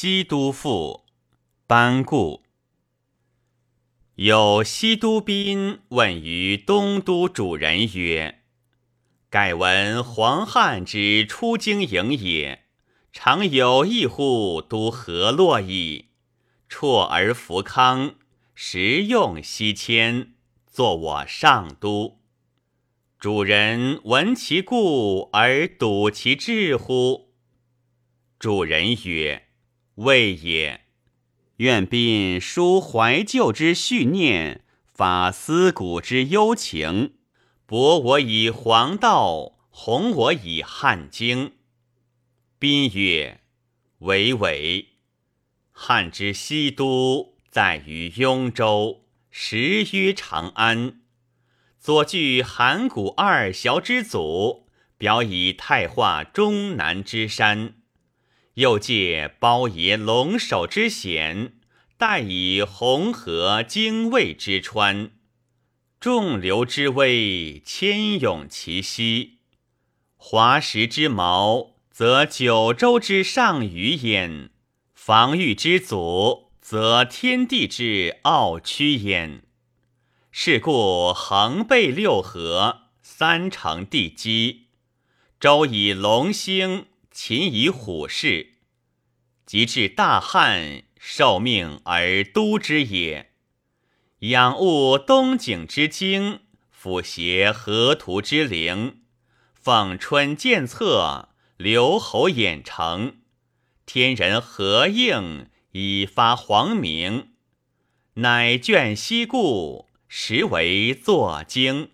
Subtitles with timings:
[0.00, 1.06] 西都赋，
[1.66, 2.44] 班固。
[4.14, 8.42] 有西都宾问于东都主人曰
[9.28, 12.66] ：“盖闻黄汉之出京营也，
[13.12, 16.10] 常有一户都河洛矣？
[16.68, 18.14] 辍而弗康，
[18.54, 20.34] 食用西迁，
[20.68, 22.20] 作我上都。
[23.18, 27.32] 主人闻其故而笃其志乎？”
[28.38, 29.46] 主人曰
[29.98, 30.80] ：“谓也。”
[31.58, 37.14] 愿宾书怀旧之绪念，发思古之幽情，
[37.66, 41.54] 博我以黄道，弘我以汉经。
[42.60, 43.40] 宾曰
[44.00, 44.88] ：“伟伟。
[45.72, 51.00] 汉之西都在于雍州，实曰长安。
[51.80, 57.74] 左据函谷二小之祖，表以太化终南之山。”
[58.58, 61.52] 又借包爷龙首之险，
[61.96, 65.12] 代以红河精卫之川，
[66.00, 69.38] 众流之威，千涌其西。
[70.16, 74.48] 华石之矛，则九州之上虞焉；
[74.92, 79.44] 防御之祖，则天地之奥屈焉。
[80.32, 84.64] 是故横背六合，三成地基。
[85.38, 86.87] 周以龙兴。
[87.20, 88.52] 秦以虎视，
[89.44, 93.32] 及至大汉，受命而都之也。
[94.20, 99.00] 仰悟东景之精，俯挟河图之灵，
[99.52, 103.16] 放春建策，留侯演成，
[103.84, 107.30] 天人合应，以发皇明。
[108.14, 111.90] 乃卷西故，实为作经。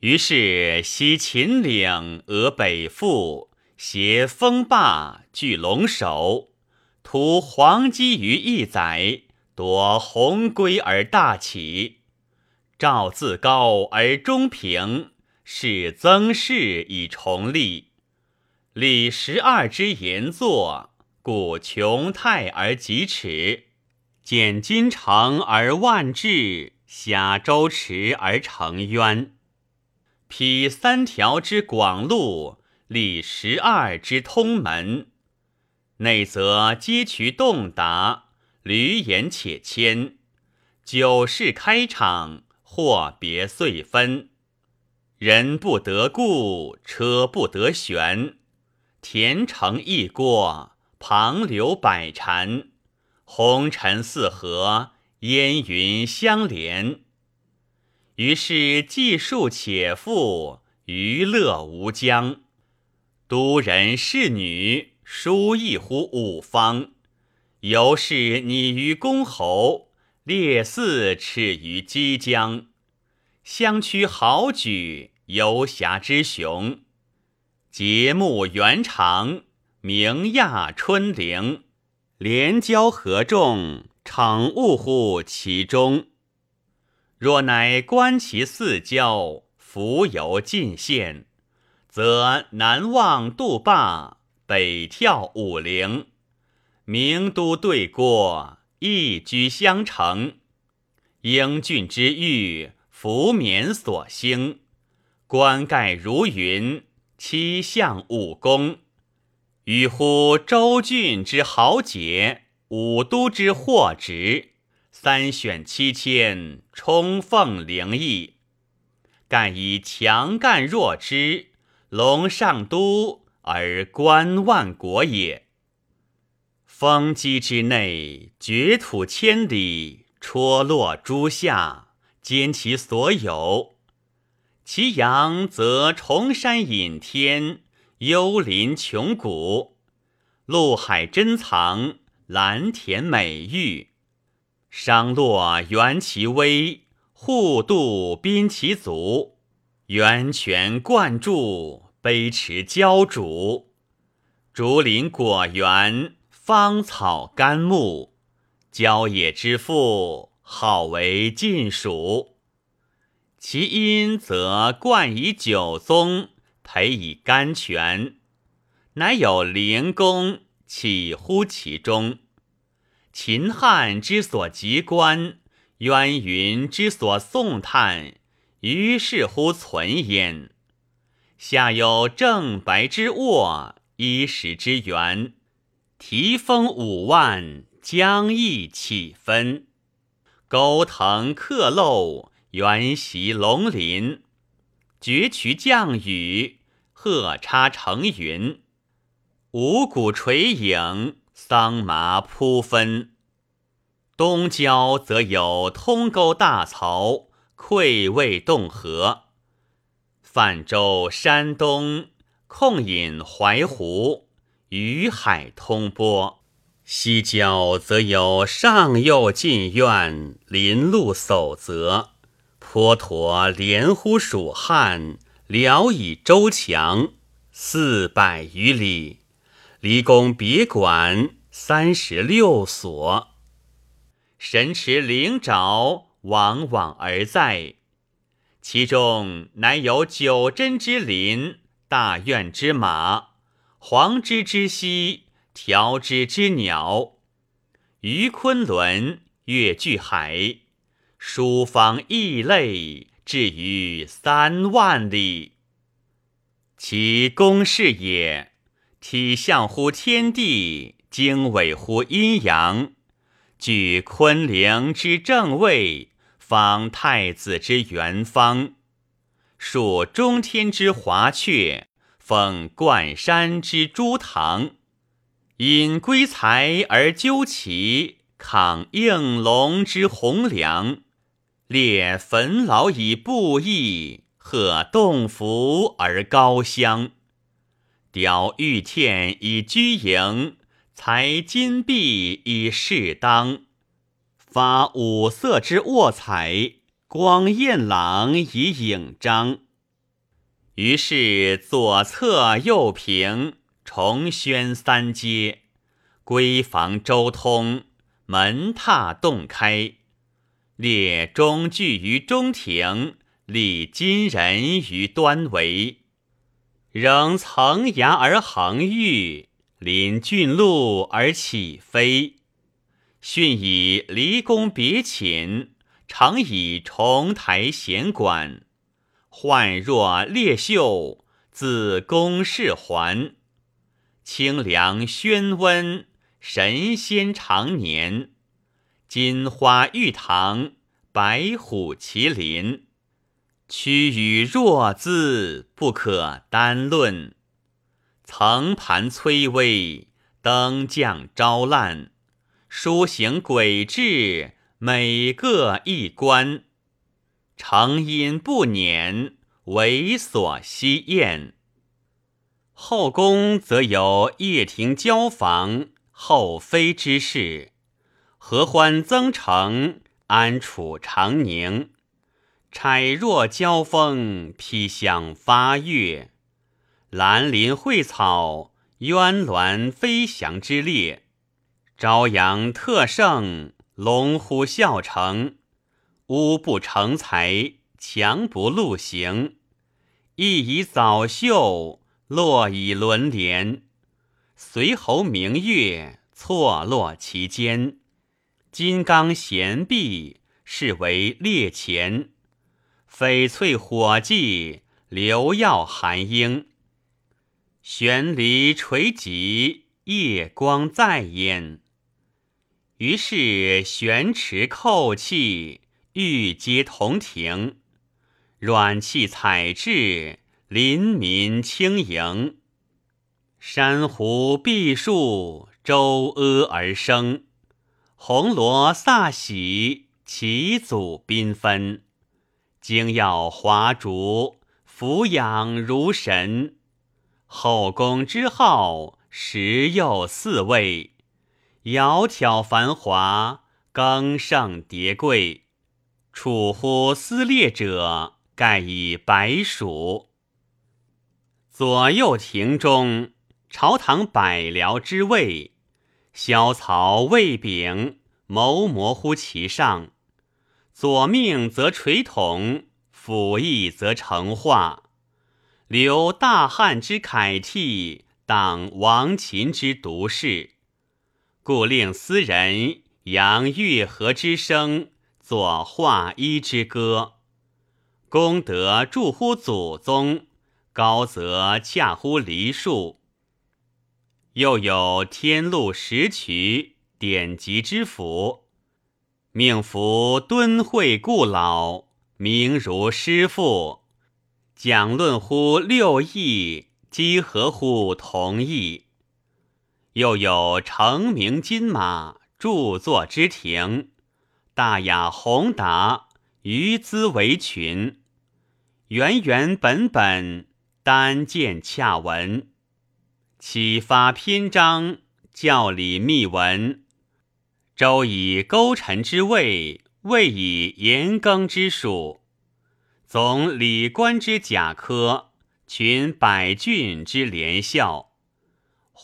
[0.00, 3.48] 于是西秦岭，俄北复。
[3.84, 6.50] 挟风霸，据龙首，
[7.02, 9.22] 图黄鸡于一载，
[9.56, 12.02] 夺鸿归而大起。
[12.78, 15.10] 赵自高而中平，
[15.42, 17.88] 是曾氏以重立。
[18.72, 20.90] 立十二之言作，
[21.20, 23.64] 故穷泰而极耻；
[24.22, 29.34] 简金城而万治，辖周池而成渊。
[30.28, 32.61] 披三条之广路。
[32.92, 35.06] 立十二之通门，
[35.96, 38.26] 内则街渠洞达，
[38.64, 40.18] 闾阎且迁。
[40.84, 44.28] 九世开场，或别遂分。
[45.16, 48.36] 人不得故，车不得旋。
[49.00, 52.68] 田城一郭，旁流百禅。
[53.24, 57.00] 红尘四合，烟云相连。
[58.16, 62.41] 于是计数且富，娱乐无疆。
[63.32, 66.90] 都人士女，殊异乎五方。
[67.60, 69.88] 由是拟于公侯，
[70.22, 72.66] 列四耻于姬江。
[73.42, 76.80] 相趋豪举，游侠之雄。
[77.70, 79.44] 节目圆长，
[79.80, 81.64] 名亚春陵。
[82.18, 86.08] 连交合众，逞物乎其中。
[87.16, 91.24] 若乃观其四郊，浮游尽现。
[91.92, 94.16] 则南望杜坝，
[94.46, 96.06] 北眺武陵，
[96.86, 100.38] 名都对过，一居相承。
[101.20, 104.60] 英俊之玉，浮冕所兴，
[105.26, 106.82] 冠盖如云，
[107.18, 108.78] 七相五宫。
[109.64, 114.52] 与乎周郡之豪杰，武都之货直，
[114.90, 118.36] 三选七千，冲凤灵异。
[119.28, 121.51] 干以强干弱枝。
[121.92, 125.48] 龙上都而观万国也。
[126.64, 131.88] 风机之内，掘土千里，戳落诸夏，
[132.22, 133.74] 兼其所有。
[134.64, 137.60] 其阳则崇山隐天，
[137.98, 139.76] 幽林穷谷，
[140.46, 141.96] 陆海珍藏，
[142.26, 143.90] 蓝田美玉。
[144.70, 149.31] 商洛原其威，户渡宾其足，
[149.86, 151.92] 源泉灌注。
[152.02, 153.76] 卑池浇竹，
[154.52, 158.16] 竹林果园，芳草甘木，
[158.72, 162.38] 郊野之富，好为晋蜀。
[163.38, 166.30] 其因则灌以九宗，
[166.64, 168.16] 培以甘泉，
[168.94, 172.18] 乃有灵公起乎其中。
[173.12, 175.38] 秦汉之所及观，
[175.78, 178.14] 渊云之所颂叹，
[178.62, 180.50] 于是乎存焉。
[181.36, 185.34] 下有正白之卧，衣食之源，
[185.98, 189.66] 提风五万，将义起分。
[190.46, 194.22] 钩藤刻漏，原袭龙鳞。
[195.00, 196.60] 绝渠降雨，
[196.92, 198.62] 鹤插成云。
[199.50, 203.16] 五谷垂影，桑麻铺分。
[204.16, 207.26] 东郊则有通沟大槽，
[207.64, 209.22] 溃渭洞河；
[210.20, 212.06] 泛舟山东，
[212.48, 214.26] 控引淮湖，
[214.70, 216.42] 与海通波。
[216.84, 222.10] 西郊则有上右进苑，林路守泽。
[222.58, 225.16] 坡驼连呼蜀汉，
[225.46, 227.12] 辽以周强，
[227.52, 229.20] 四百余里。
[229.78, 233.28] 离宫别馆三十六所，
[234.36, 237.74] 神池灵沼往往而在。
[238.60, 241.58] 其中乃有九真之林，
[241.88, 243.30] 大苑之马，
[243.78, 247.14] 黄之之溪，条之之鸟，
[248.00, 250.58] 于昆仑，越巨海。
[251.18, 255.52] 书方异类，至于三万里。
[256.76, 258.52] 其公事也，
[259.00, 262.92] 体相乎天地，经纬乎阴阳，
[263.58, 266.11] 据昆凌之正位，
[266.52, 268.74] 方太子之元方，
[269.56, 271.84] 属中天之华阙，
[272.18, 274.72] 封冠山之诸堂，
[275.56, 280.98] 因归才而究其，抗应龙之洪梁。
[281.68, 287.12] 列坟老以布义，贺洞府而高香；
[288.12, 290.58] 雕玉片以居营，
[290.92, 293.62] 裁金碧以适当，
[294.52, 296.72] 发五色之卧彩，
[297.08, 299.60] 光艳朗以影张。
[300.74, 305.60] 于是左侧右平，重轩三阶，
[306.22, 307.84] 闺房周通，
[308.26, 309.94] 门踏洞开。
[310.76, 313.16] 列中具于中庭，
[313.46, 316.00] 立金人于端围，
[316.90, 322.36] 仍层崖而横玉，临峻路而起飞。
[323.22, 325.68] 训以离宫别寝，
[326.08, 328.62] 常以重台闲馆。
[329.28, 333.36] 幻若列秀，自宫室还。
[334.24, 336.04] 清凉宣温，
[336.40, 338.30] 神仙常年。
[339.06, 340.72] 金花玉堂，
[341.12, 342.86] 白虎麒麟，
[343.68, 347.36] 屈与弱姿不可单论。
[348.24, 350.08] 层盘崔微，
[350.40, 352.11] 灯降招烂，
[352.74, 356.64] 书行轨致，每个一关。
[357.54, 359.34] 成因不年，
[359.66, 361.52] 猥琐稀艳。
[362.72, 367.72] 后宫则有掖庭交房，后妃之事。
[368.38, 371.90] 合欢增城，安处长宁；
[372.70, 376.30] 钗若交锋，披香发月。
[377.10, 381.24] 兰林蕙草，鸳鸾飞翔之列。
[381.96, 385.56] 朝阳特盛，龙虎啸成。
[386.26, 389.56] 屋不成才，墙不露形。
[390.34, 393.82] 一以早秀，落以轮帘。
[394.56, 397.98] 随侯明月，错落其间。
[398.72, 402.30] 金刚弦臂，是为列前；
[403.08, 406.66] 翡翠火髻，流耀寒英。
[407.82, 411.80] 悬离垂棘，夜光在焉。
[413.02, 415.80] 于是悬池扣气，
[416.12, 417.78] 玉阶同庭，
[418.60, 422.58] 软器彩质，临民轻盈。
[423.58, 427.42] 珊瑚碧树，周阿而生。
[428.14, 432.02] 红罗飒喜，其祖缤纷；
[432.80, 436.76] 精耀华烛，俯仰如神。
[437.46, 441.11] 后宫之号，十又四位。
[441.84, 445.64] 窈窕繁华，更上叠贵。
[446.32, 450.30] 楚乎撕裂者，盖以白鼠。
[451.70, 453.32] 左右庭中，
[453.68, 455.72] 朝堂百僚之位。
[456.32, 460.12] 萧曹魏炳谋模乎其上，
[460.92, 465.02] 左命则垂统，辅翼则成化。
[465.88, 470.71] 留大汉之楷替，挡王秦之独事，
[471.64, 477.34] 故令斯人扬玉和之声，作画衣之歌。
[478.28, 480.46] 功德著乎祖宗，
[480.92, 483.20] 高则洽乎梨树。
[484.54, 488.64] 又有天禄石渠典籍之府，
[489.52, 492.06] 命服敦惠故老，
[492.38, 494.00] 名如师父。
[494.74, 499.04] 讲论乎六艺，积合乎同义。
[500.14, 504.10] 又有成名金马，著作之庭，
[504.74, 506.28] 大雅宏达，
[506.62, 508.20] 余资为群，
[509.08, 510.66] 原原本本，
[511.02, 512.68] 单见洽文。
[513.58, 515.18] 启发篇章，
[515.54, 517.04] 教理密文。
[517.96, 522.42] 周以勾陈之位，魏以严庚之属。
[523.26, 525.52] 总礼官之甲科，
[525.86, 528.31] 群百郡之连校。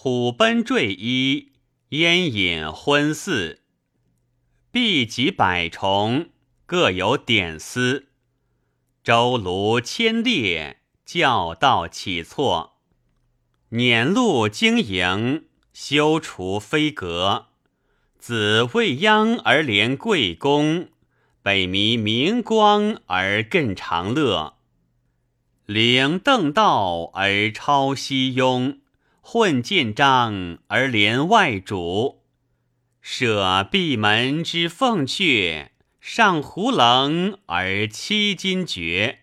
[0.01, 1.51] 虎贲坠衣，
[1.89, 3.63] 烟饮昏似。
[4.71, 6.29] 毕及百重，
[6.67, 8.07] 各有典司。
[9.03, 12.77] 周卢千列，教道起错。
[13.73, 17.47] 辇路经营，修除非格。
[18.21, 20.91] 子未央而连贵公，
[21.43, 24.59] 北弥明光而更长乐。
[25.67, 28.79] 领邓道而超西庸，
[29.31, 32.23] 混建章而连外主。
[33.03, 35.69] 舍闭门之凤阙，
[36.01, 39.19] 上胡棱而七金绝。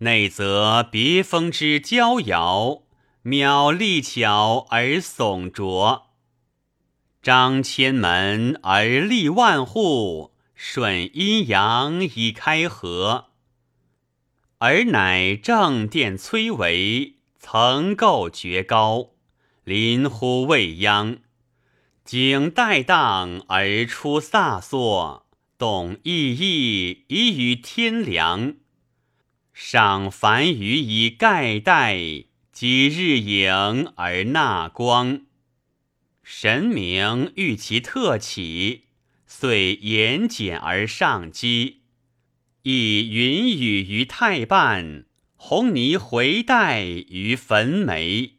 [0.00, 2.82] 内则别风之娇摇。
[3.24, 6.08] 渺力巧而耸着，
[7.22, 13.28] 张千门而立万户，顺阴阳以开合。
[14.58, 19.12] 而乃正殿崔嵬，曾构绝高，
[19.64, 21.18] 临乎未央。
[22.04, 25.22] 景待荡而出飒飒，
[25.58, 28.54] 动熠熠以与天凉。
[29.52, 32.24] 赏繁雨以盖代。
[32.54, 35.22] 积日影而纳光，
[36.22, 38.84] 神明欲其特起，
[39.26, 41.80] 遂言简而上机。
[42.62, 48.33] 以云雨于太半，红泥回带于坟眉。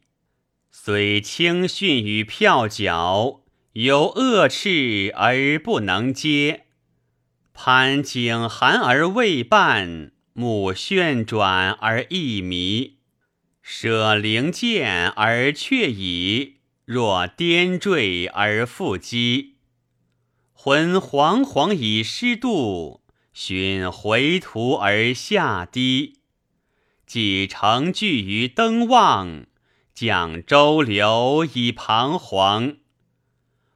[0.77, 3.41] 虽轻训于票角，
[3.73, 6.65] 有恶赤而不能接。
[7.53, 12.97] 攀景寒而未半，目旋转而亦迷。
[13.63, 19.55] 舍灵剑而却矣，若颠坠而复击。
[20.51, 23.01] 魂惶惶以失度，
[23.33, 26.19] 寻回途而下低。
[27.07, 29.45] 既成聚于登望，
[29.95, 32.77] 将周流以彷徨。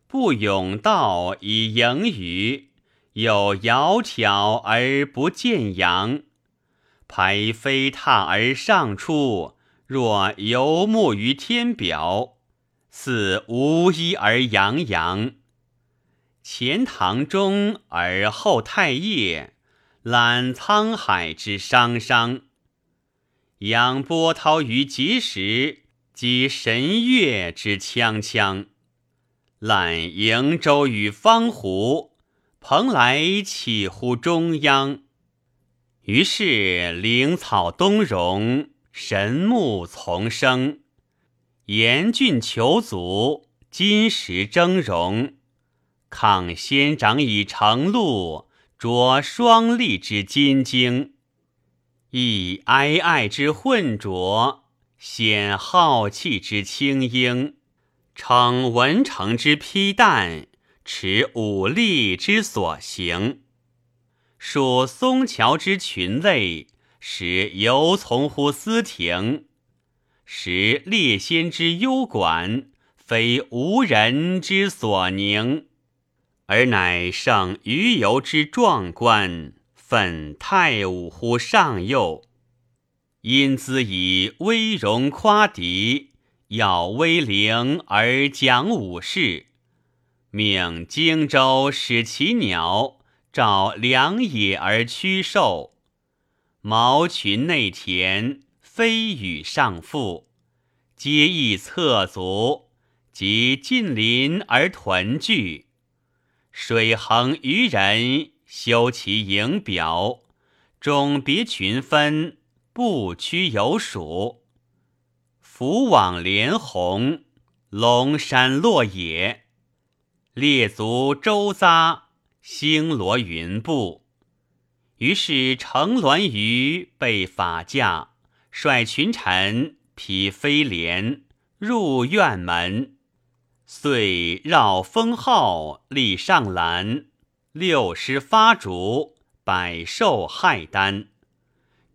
[0.05, 2.69] 不甬道以盈余，
[3.13, 6.21] 有窈窕而不见阳。
[7.07, 9.55] 排飞踏而上出。
[9.87, 12.37] 若游牧于天表，
[12.91, 15.31] 似无衣而洋洋。
[16.43, 19.55] 前堂中而后太液，
[20.03, 22.41] 览沧海之汤汤。
[23.57, 25.85] 仰波涛于碣石，
[26.19, 28.65] 及神乐之锵锵。
[29.57, 32.17] 览瀛洲与方湖，
[32.59, 34.99] 蓬莱起乎中央。
[36.01, 38.67] 于是灵草东荣。
[38.91, 40.79] 神木丛生，
[41.67, 45.35] 严峻求足，金石峥嵘。
[46.09, 51.11] 抗仙长以成露，着双利之金睛；
[52.09, 54.65] 亦哀哀之混浊，
[54.99, 57.55] 显浩气之清英。
[58.13, 60.45] 称文成之披旦，
[60.85, 63.41] 持武力之所行。
[64.37, 66.67] 属松桥之群类。
[67.01, 69.45] 使犹从乎斯庭，
[70.25, 75.67] 使列仙之幽馆，非无人之所宁，
[76.47, 82.25] 而乃胜鱼游之壮观，愤太武乎上右。
[83.21, 86.11] 因兹以威容夸敌，
[86.47, 89.47] 耀威灵而讲武士，
[90.31, 92.99] 命荆州使其鸟，
[93.33, 95.73] 找良野而驱兽。
[96.61, 100.29] 毛群内田，飞羽上腹，
[100.95, 102.69] 皆亦侧足，
[103.11, 105.65] 及近邻而屯聚。
[106.53, 110.21] 水横渔人，修其营表，
[110.79, 112.37] 种别群分，
[112.73, 114.43] 不屈有属。
[115.39, 117.23] 浮网连鸿，
[117.69, 119.45] 龙山落野，
[120.33, 122.01] 列足周匝，
[122.41, 124.05] 星罗云布。
[124.97, 128.11] 于是乘鸾舆被法驾，
[128.51, 131.23] 率群臣披飞廉
[131.57, 132.95] 入院门。
[133.65, 137.05] 遂绕封号立上栏，
[137.51, 141.09] 六师发烛，百兽骇丹，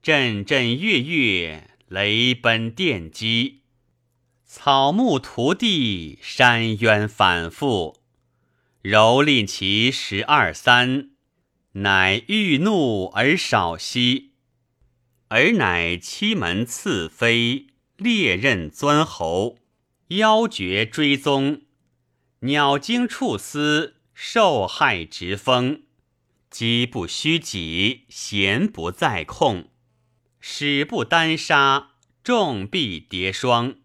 [0.04, 3.62] 阵阵月月，雷奔电击，
[4.44, 8.02] 草木涂地，山渊反复。
[8.82, 11.12] 蹂躏其十二三，
[11.72, 14.32] 乃欲怒而少息。
[15.28, 19.56] 尔乃七门赐妃，猎刃钻喉，
[20.08, 21.62] 妖绝追踪，
[22.40, 25.84] 鸟惊触丝，受害直风。
[26.50, 29.70] 机不虚己，闲不在控，
[30.46, 33.76] 使不单杀，众必叠霜。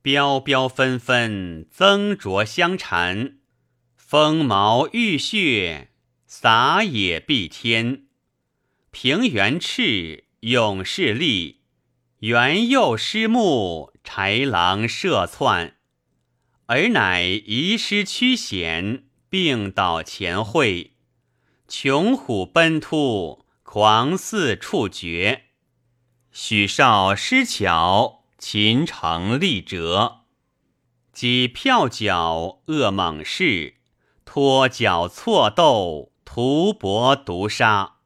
[0.00, 3.34] 彪彪纷纷，增着相缠；
[3.98, 5.90] 锋毛玉血，
[6.26, 8.06] 洒野蔽天。
[8.90, 11.58] 平原赤，勇士立；
[12.20, 15.76] 元佑失木，豺狼射窜。
[16.68, 20.92] 尔乃遗失驱险，病倒前会；
[21.68, 23.43] 穷虎奔突，
[23.74, 25.46] 狂肆触绝。
[26.30, 28.22] 许少失巧。
[28.38, 30.20] 秦城立折，
[31.12, 33.78] 击票角恶猛士，
[34.24, 37.96] 脱脚错斗，屠搏毒杀，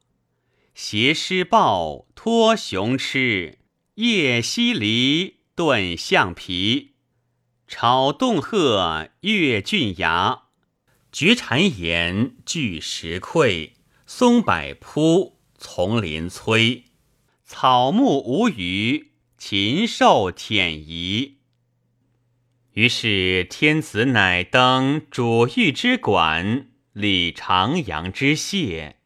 [0.73, 3.59] 挟狮豹，脱熊吃，
[3.93, 6.95] 夜犀离，炖象皮，
[7.67, 10.45] 炒冻鹤，跃峻崖，
[11.11, 13.73] 绝蝉岩，巨石溃，
[14.07, 16.85] 松柏铺，丛林摧，
[17.45, 19.09] 草木无余。
[19.37, 21.37] 禽兽忝夷。
[22.73, 28.97] 于是天子乃登主玉之馆，理长阳之谢，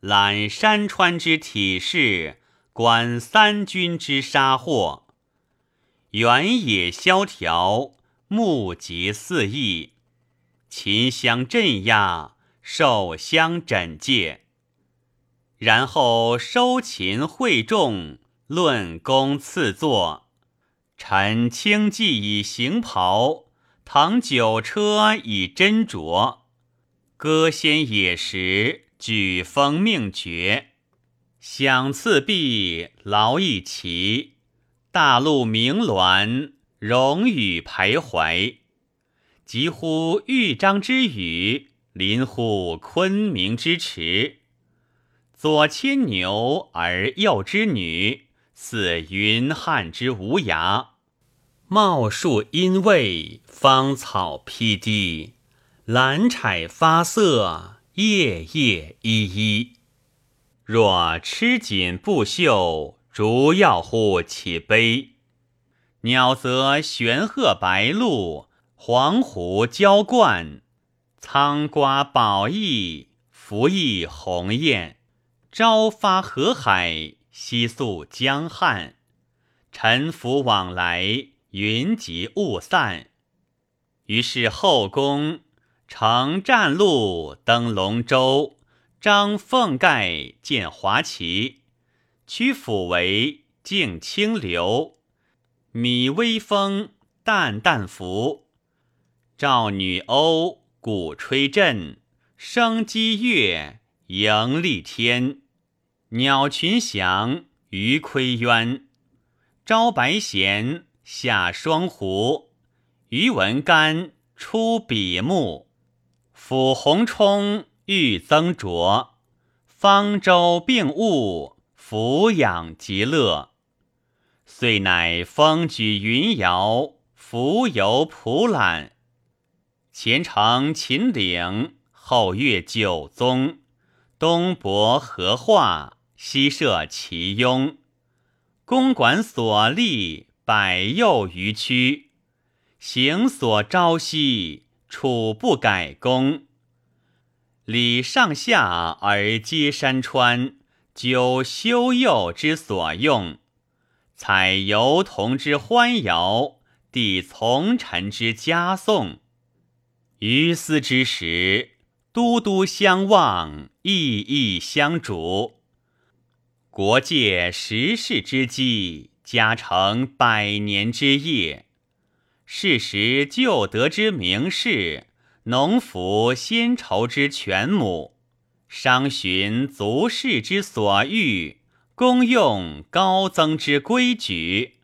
[0.00, 2.40] 览山川之体势，
[2.72, 5.06] 观三军之杀祸。
[6.12, 7.90] 原野萧条，
[8.28, 9.90] 目极四溢；
[10.70, 14.46] 秦相镇压，兽相枕戒。
[15.60, 18.18] 然后收秦会众。
[18.48, 20.26] 论功赐座，
[20.98, 23.44] 陈清记以行袍，
[23.84, 26.38] 唐九车以斟酌，
[27.16, 30.70] 歌仙野食，举封命爵，
[31.38, 34.32] 享赐毕，劳逸齐，
[34.90, 38.56] 大陆鸣鸾，荣誉徘徊，
[39.44, 44.39] 疾呼豫章之语，临乎昆明之池，
[45.40, 48.26] 左牵牛而右织女。
[48.52, 50.88] 似云汉之无涯，
[51.66, 55.32] 茂树阴蔚，芳草披滴，
[55.86, 59.72] 兰采发色，夜夜依依。
[60.62, 65.12] 若吃锦不绣，竹要乎其悲？
[66.02, 70.60] 鸟则玄鹤白鹭，黄鹄交冠，
[71.18, 74.98] 苍瓜宝翼，拂翼鸿雁，
[75.52, 77.14] 朝发河海。
[77.32, 78.96] 夕宿江汉，
[79.72, 83.08] 沉浮往来，云集雾散。
[84.06, 85.40] 于是后宫
[85.88, 88.58] 乘战鹿登龙舟，
[89.00, 91.62] 张凤盖见华旗，
[92.26, 94.98] 屈阜为静清流，
[95.70, 96.90] 米微风
[97.22, 98.48] 淡淡拂。
[99.38, 101.98] 赵女欧鼓吹震，
[102.36, 103.79] 声激越，
[104.12, 105.42] 迎立天。
[106.08, 108.82] 鸟群翔，鱼窥渊；
[109.64, 112.48] 朝白弦，下双湖；
[113.10, 115.68] 鱼纹干，出比目；
[116.36, 119.10] 抚红冲，欲增浊；
[119.64, 123.52] 方舟并物，俯仰极乐。
[124.44, 128.90] 遂乃风举云摇，浮游普览。
[129.92, 133.58] 前程秦岭，后越九宗，
[134.20, 135.96] 东泊河化。
[136.14, 137.78] 西设其雍，
[138.66, 142.10] 公馆所立，百右于区；
[142.78, 146.42] 行所朝夕，处不改功。
[147.64, 150.56] 礼上下而皆山川，
[150.94, 153.38] 九修幼之所用；
[154.14, 156.58] 采游童之欢摇，
[156.92, 159.20] 抵从臣之嘉颂。
[160.18, 161.70] 于斯之时，
[162.12, 165.60] 都都相望，意意相主。
[166.68, 171.66] 国界时世之基，家成百年之业。
[172.44, 175.06] 世时旧德之名士，
[175.44, 178.16] 农夫先仇之犬母，
[178.68, 181.60] 商寻足士之所欲，
[181.94, 184.78] 公用高增之规矩，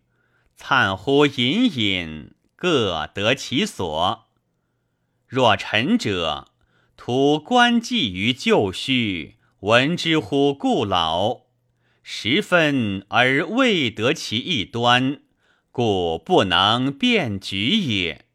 [0.54, 4.28] 灿乎隐隐，各得其所。
[5.26, 6.52] 若臣者，
[6.96, 11.42] 图观迹于旧序，闻之乎故老，
[12.02, 15.20] 十分而未得其一端，
[15.70, 18.25] 故不能辨举也。